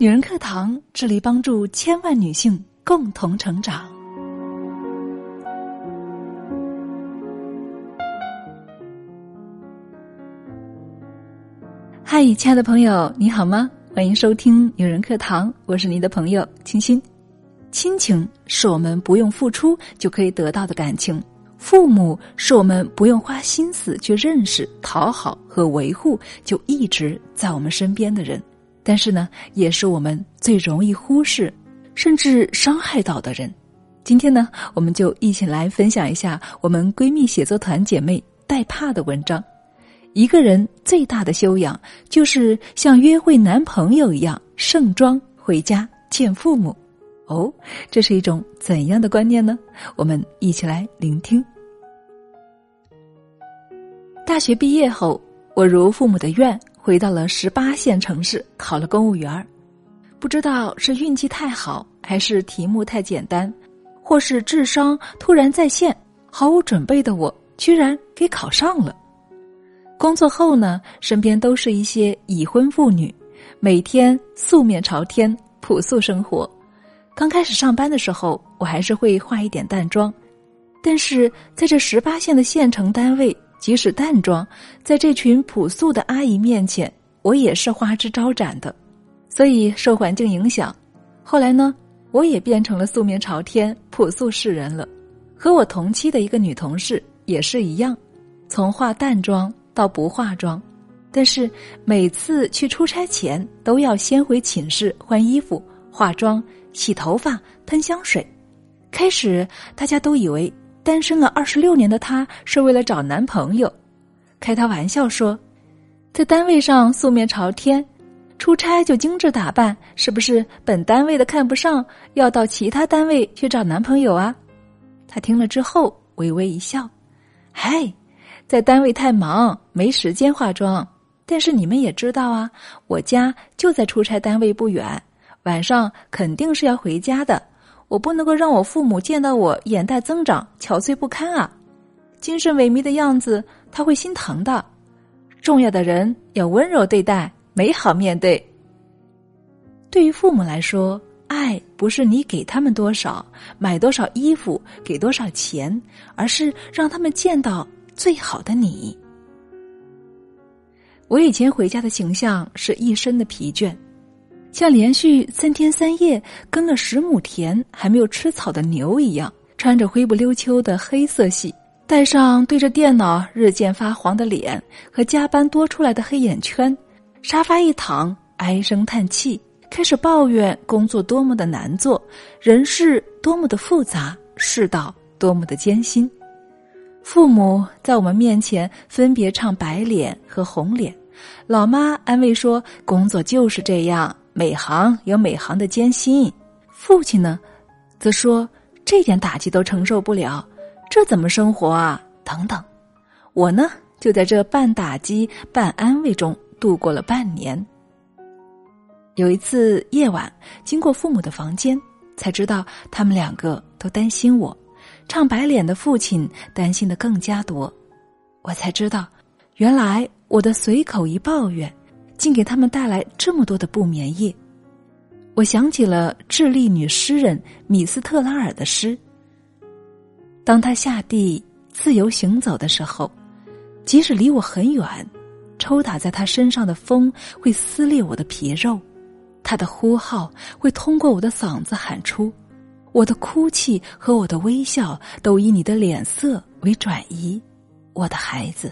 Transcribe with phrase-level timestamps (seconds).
[0.00, 3.86] 女人课堂致力帮助千万女性共同成长。
[12.02, 13.70] 嗨，亲爱的朋友，你好吗？
[13.94, 16.98] 欢迎收听女人课堂，我是你的朋友清新。
[17.70, 21.22] 亲情是我们不用付出就可以得到的感情，
[21.58, 28.42] 父母是我们不用花心思去认识、讨好和维护就一直在我们身边的人。
[28.90, 31.54] 但是呢，也是我们最容易忽视，
[31.94, 33.48] 甚至伤害到的人。
[34.02, 39.40] 今天呢，我们就一起来分享一下我们闺蜜写作团姐妹带怕的文章。
[40.12, 46.74] 一个人最大的修养，就是像约会男朋友一样盛装回家见父母。
[47.26, 47.48] 哦，
[47.92, 49.56] 这是一种怎样的观念呢？
[49.94, 51.44] 我们一起来聆听。
[54.26, 55.20] 大学毕业后，
[55.54, 56.58] 我如父母的愿。
[56.90, 59.46] 回到了十八线城市，考了公务员儿。
[60.18, 63.54] 不知道是运气太好，还是题目太简单，
[64.02, 65.96] 或是智商突然在线，
[66.32, 68.92] 毫无准备的我居然给考上了。
[69.96, 73.14] 工作后呢，身边都是一些已婚妇女，
[73.60, 76.50] 每天素面朝天，朴素生活。
[77.14, 80.12] 刚开始上班的时候，我还是会化一点淡妆，
[80.82, 83.36] 但是在这十八线的县城单位。
[83.60, 84.44] 即使淡妆，
[84.82, 86.90] 在这群朴素的阿姨面前，
[87.22, 88.74] 我也是花枝招展的。
[89.28, 90.74] 所以受环境影响，
[91.22, 91.72] 后来呢，
[92.10, 94.88] 我也变成了素面朝天、朴素示人了。
[95.36, 97.96] 和我同期的一个女同事也是一样，
[98.48, 100.60] 从化淡妆到不化妆，
[101.12, 101.48] 但是
[101.84, 108.26] 每次去出差前都要先回寝室换衣服、化妆、洗头发、喷香水。
[108.90, 110.52] 开始大家都以为。
[110.82, 113.72] 单身了二十六年的她，是为了找男朋友，
[114.38, 115.38] 开他玩笑说，
[116.12, 117.84] 在单位上素面朝天，
[118.38, 124.34] 出差就精致打扮，是不是本单位的看不上，要到其他单位去找男朋友啊？
[125.06, 126.88] 他听了之后微微一笑，
[127.52, 127.92] 嗨，
[128.46, 130.86] 在单位太忙，没时间化妆。
[131.26, 132.50] 但是你们也知道啊，
[132.88, 135.00] 我家就在出差单位不远，
[135.44, 137.40] 晚上肯定是要回家的。
[137.90, 141.50] 我不能够让我父母见到我眼袋增长、憔悴不堪啊，
[142.20, 143.42] 精神萎靡的样子，
[143.72, 144.64] 他会心疼的。
[145.42, 148.40] 重要的人要温柔对待，美好面对。
[149.90, 153.26] 对于父母来说，爱不是你给他们多少、
[153.58, 155.82] 买多少衣服、给多少钱，
[156.14, 158.96] 而是让他们见到最好的你。
[161.08, 163.76] 我以前回家的形象是一身的疲倦。
[164.52, 171.54] 像连续三天三夜耕了十亩田还没有吃草的牛一样，穿着灰不溜秋的黑色系，
[171.86, 174.62] 戴上对着电脑日渐发黄的脸
[174.92, 176.76] 和加班多出来的黑眼圈，
[177.22, 179.40] 沙发一躺，唉声叹气，
[179.70, 182.00] 开始抱怨工作多么的难做，
[182.40, 186.10] 人事多么的复杂，世道多么的艰辛。
[187.02, 190.94] 父母在我们面前分别唱白脸和红脸，
[191.46, 196.32] 老妈安慰说：“工作就是这样。”每行有每行的艰辛，
[196.70, 197.38] 父亲呢，
[197.98, 198.48] 则说
[198.86, 200.42] 这点打击都承受不了，
[200.88, 202.02] 这怎么生活啊？
[202.24, 202.64] 等等，
[203.34, 207.54] 我呢就在这半打击半安慰中度过了半年。
[209.16, 210.32] 有一次夜晚
[210.64, 211.78] 经过父母的房间，
[212.16, 214.56] 才知道他们两个都担心我，
[215.06, 217.70] 唱白脸的父亲担心的更加多，
[218.40, 219.06] 我才知道，
[219.56, 221.70] 原来我的随口一抱怨。
[222.20, 224.32] 竟给他们带来这么多的不眠夜。
[225.34, 228.96] 我想起了智利女诗人米斯特拉尔的诗：
[230.44, 231.42] 当他下地
[231.72, 233.10] 自由行走的时候，
[233.86, 234.84] 即使离我很远，
[235.58, 237.10] 抽打在他身上的风
[237.40, 238.78] 会撕裂我的皮肉，
[239.42, 242.30] 他的呼号会通过我的嗓子喊出，
[242.92, 247.40] 我的哭泣和我的微笑都以你的脸色为转移，
[247.94, 248.70] 我的孩子。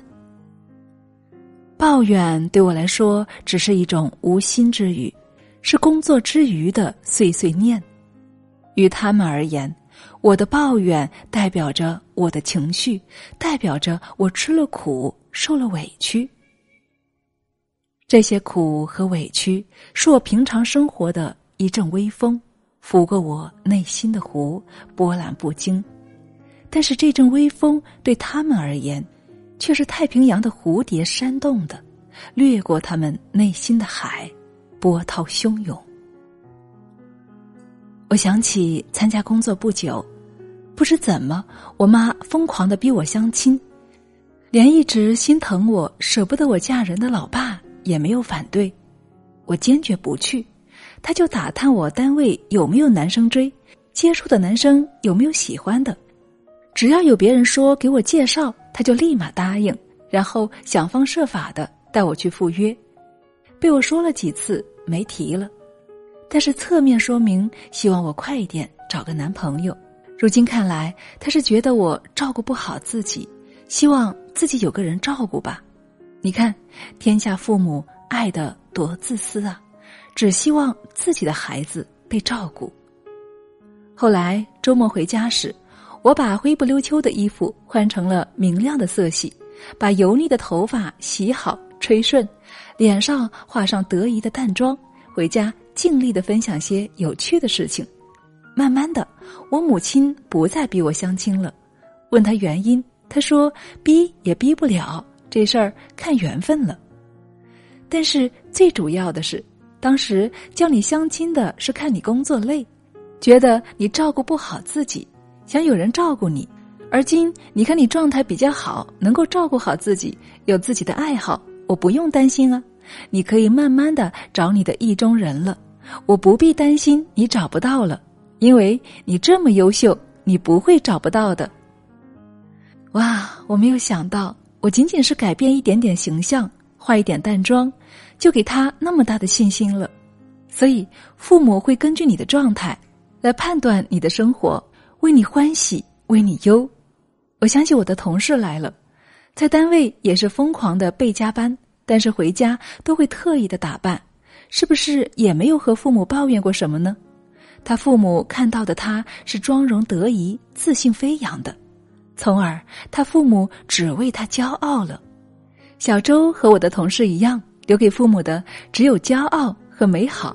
[1.79, 5.15] 抱怨对我来说只是一种无心之语，
[5.63, 7.81] 是工作之余的碎碎念。
[8.75, 9.73] 于他们而言，
[10.21, 13.01] 我的抱怨代表着我的情绪，
[13.39, 16.29] 代表着我吃了苦、受了委屈。
[18.09, 19.65] 这些苦和委屈
[19.95, 22.41] 是我平常生活的一阵微风，
[22.81, 24.61] 拂过我内心的湖，
[24.97, 25.83] 波澜不惊。
[26.69, 29.05] 但是这阵微风对他们而言。
[29.59, 31.79] 却是太平洋的蝴蝶扇动的，
[32.35, 34.31] 掠过他们内心的海，
[34.81, 35.77] 波涛汹涌。
[38.09, 40.05] 我想起参加工作不久，
[40.75, 41.45] 不知怎么，
[41.77, 43.61] 我妈疯狂的逼我相亲，
[44.51, 48.73] 连一直心疼我、舍不得我嫁人的老爸也没有反对，
[49.45, 50.47] 我坚决不去，
[51.03, 53.53] 他就打探我单位有没有男生追，
[53.93, 55.95] 接触的男生有没有喜欢的。
[56.75, 59.77] 只要有别人说给我介绍，他就立马答应，
[60.09, 62.77] 然后想方设法的带我去赴约。
[63.61, 65.49] 被我说了几次，没提了。
[66.31, 69.77] 但是侧面说明希望我快一点找个男朋友。
[70.19, 73.29] 如今看来，他是觉得我照顾不好自己，
[73.69, 75.63] 希望自己有个人照顾吧。
[76.21, 76.55] 你看，
[76.99, 79.61] 天下父母爱的多自私啊，
[80.15, 82.73] 只希望自己的孩子被照顾。
[83.95, 85.55] 后来周末回家时，
[86.03, 89.33] 我把灰不溜秋的衣服换成了明亮的色系，
[89.79, 92.27] 把油腻的头发洗好吹顺，
[92.77, 94.77] 脸上画上得意的淡妆，
[95.15, 95.53] 回家。
[95.75, 97.87] 尽力的分享些有趣的事情，
[98.57, 99.07] 慢慢的，
[99.49, 101.55] 我母亲不再逼我相亲了。
[102.11, 106.77] 问他原因，他说逼也逼不了，这事儿看缘分了。
[107.89, 109.41] 但是最主要的是，
[109.79, 112.67] 当时叫你相亲的是看你工作累，
[113.21, 115.07] 觉得你照顾不好自己，
[115.49, 116.47] 想有人照顾你。
[116.91, 122.63] 而今你看你状态比较好，能够照顾好自己，有自己的爱好，我不用担心啊。
[123.09, 125.57] 你可以慢慢的找你的意中人了。
[126.05, 128.01] 我不必担心你找不到了，
[128.41, 131.51] 因为你这么优秀，你不会找不到的。
[132.93, 137.73] 哇，我没有想到，我仅仅是改变一点点形象，化一点淡妆，
[138.19, 139.91] 就给他那么大的信心了。
[140.51, 140.87] 所以，
[141.17, 142.79] 父母会根据你的状态
[143.23, 144.63] 来判断你的生活，
[145.01, 146.69] 为你欢喜，为你忧。
[147.41, 148.73] 我想起我的同事来了，
[149.35, 151.57] 在单位也是疯狂的备加班，
[151.87, 154.01] 但是回家都会特意的打扮。
[154.51, 156.97] 是不是也没有和父母抱怨过什么呢？
[157.65, 161.55] 他父母看到的他是妆容得宜、自信飞扬的，
[162.17, 162.59] 从而
[162.91, 165.01] 他父母只为他骄傲了。
[165.79, 168.43] 小周和我的同事一样，留给父母的
[168.73, 170.35] 只有骄傲和美好。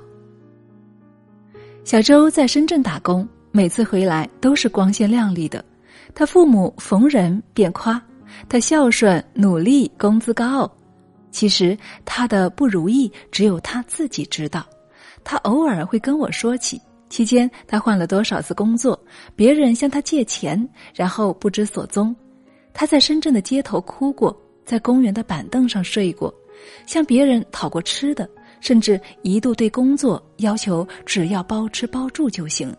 [1.82, 5.64] 小周在深圳打工，每次回来都是光鲜亮丽的，
[6.12, 8.02] 他父母逢人便夸
[8.48, 10.68] 他孝顺、努力、工资高。
[11.30, 14.66] 其实他的不如意只有他自己知道，
[15.22, 19.00] 他偶尔会跟我说起期间他换了多少次工作，
[19.36, 22.14] 别人向他借钱，然后不知所踪。
[22.72, 26.34] 他在深圳的街头哭过，在公园的板凳上睡过，
[26.86, 28.28] 向别人讨过吃的，
[28.58, 32.74] 甚至一度对工作要求只要包吃包住就行。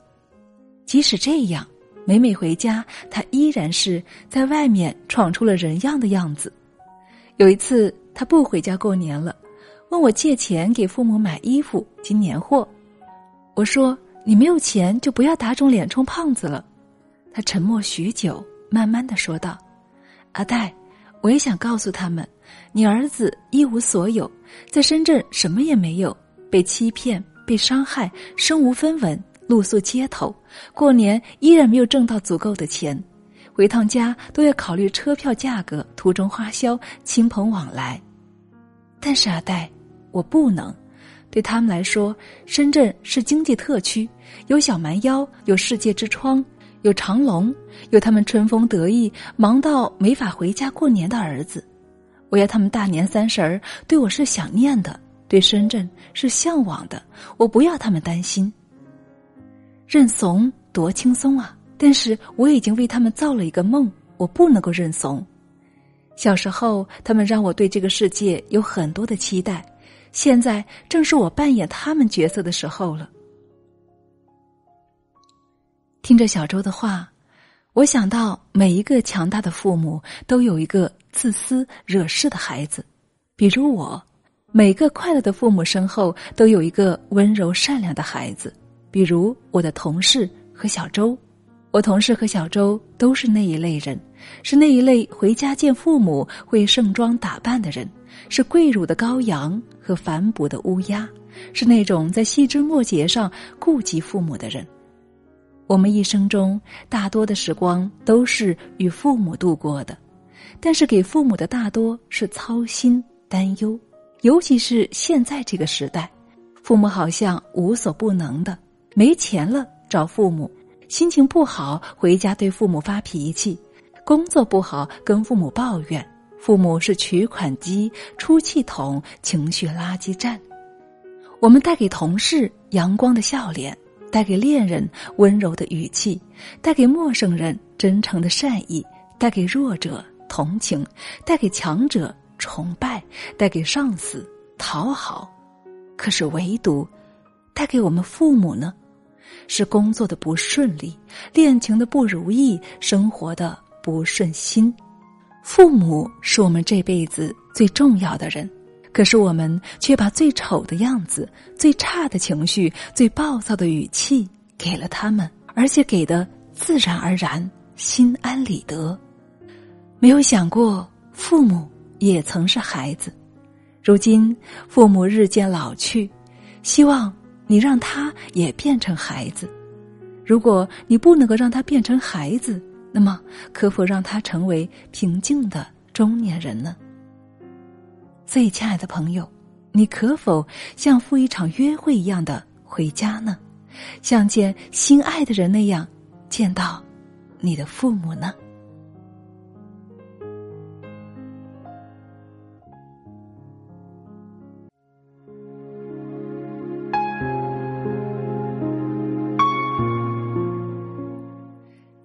[0.85, 1.65] 即使这样，
[2.05, 6.51] 每每回家，他依然是在外面闯出了人样的样子。
[7.37, 7.93] 有一次。
[8.17, 9.35] 他不回家过年了，
[9.89, 12.65] 问我借钱给父母买衣服及年货。
[13.55, 16.63] 我说：“你没有钱就不要打肿脸充胖子了。”
[17.33, 19.57] 他沉默许久，慢慢的说道
[20.31, 20.73] ：“阿黛，
[21.19, 22.25] 我也想告诉他们，
[22.71, 24.31] 你儿子一无所有，
[24.71, 26.15] 在深圳什么也没有，
[26.49, 30.33] 被欺骗、被伤害，身无分文，露宿街头，
[30.74, 33.01] 过年依然没有挣到足够的钱。”
[33.53, 38.01] 回趟家都要考虑车票价格，途中花销，亲朋往来。
[39.00, 39.69] 但是阿呆，
[40.12, 40.75] 我不能。
[41.31, 42.13] 对他们来说，
[42.45, 44.09] 深圳是经济特区，
[44.47, 46.44] 有小蛮腰，有世界之窗，
[46.81, 47.53] 有长隆，
[47.91, 51.65] 有他们春风得意、忙到没法回家过年的儿子。
[52.30, 55.00] 我要他们大年三十儿对我是想念的，
[55.30, 57.01] 对深圳是向往的。
[57.38, 58.51] 我不要他们担心。
[59.88, 61.56] 认怂多轻松啊！
[61.77, 65.25] 但是我已经为他们造了一个梦，我不能够认怂。
[66.15, 69.65] 小时候，他们让我对这个世界有很多的期待，
[70.12, 73.10] 现在正是我扮演他们角色的时候了。
[76.01, 77.12] 听着小周的话，
[77.74, 82.86] 我想到每一个强大的父母都有一个自私惹事的孩子，
[83.36, 84.01] 比如我；
[84.51, 88.54] 每个快乐的父母身后都有一个温柔善良的孩子，
[88.95, 91.17] 比如我的同事和小周。
[91.71, 93.99] 我同事和小周都是那一类人，
[94.41, 97.85] 是那一类回家见父母会盛装打扮的人，
[98.29, 101.05] 是跪乳的羔羊和反哺的乌鸦，
[101.51, 104.65] 是那种在细枝末节上顾及父母的人。
[105.67, 109.97] 我们一生中大多的时光都是与父母度过的，
[110.61, 113.77] 但是给父母的大多是操心担忧，
[114.21, 116.09] 尤其是现在这个时代，
[116.63, 118.57] 父母好像无所不能的，
[118.95, 120.49] 没钱了找父母。
[120.87, 123.57] 心情不好，回家对父母发脾气；
[124.05, 126.03] 工作不好，跟父母抱怨。
[126.39, 130.39] 父母是取款机、出气筒、情绪垃圾站。
[131.39, 133.75] 我们带给同事阳光的笑脸，
[134.11, 134.87] 带给恋人
[135.17, 136.21] 温柔的语气，
[136.61, 138.85] 带给陌生人真诚的善意，
[139.17, 140.85] 带给弱者同情，
[141.25, 143.03] 带给强者崇拜，
[143.37, 144.25] 带给上司
[144.57, 145.29] 讨好。
[145.97, 146.87] 可是唯独，
[147.55, 148.71] 带给我们父母呢？
[149.48, 150.98] 是工作的不顺利，
[151.34, 154.74] 恋情的不如意，生活的不顺心。
[155.44, 158.50] 父母是我们这辈子最重要的人，
[158.91, 164.27] 可是我们却把最丑的样子、最差的情绪、最暴躁的语气
[164.58, 169.00] 给了他们，而且给的自然而然、心安理得。
[170.00, 173.13] 没有想过，父母也曾是孩子，
[173.84, 174.36] 如今
[174.67, 176.10] 父母日渐老去，
[176.63, 177.13] 希望。
[177.47, 179.49] 你让他也变成孩子，
[180.25, 182.61] 如果你不能够让他变成孩子，
[182.91, 183.19] 那么
[183.53, 186.75] 可否让他成为平静的中年人呢？
[188.25, 189.29] 所以，亲爱的朋友，
[189.71, 193.37] 你可否像赴一场约会一样的回家呢？
[194.01, 195.87] 像见心爱的人那样
[196.29, 196.83] 见到
[197.39, 198.33] 你的父母呢？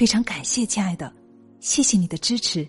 [0.00, 1.12] 非常感谢，亲爱的，
[1.60, 2.66] 谢谢你的支持。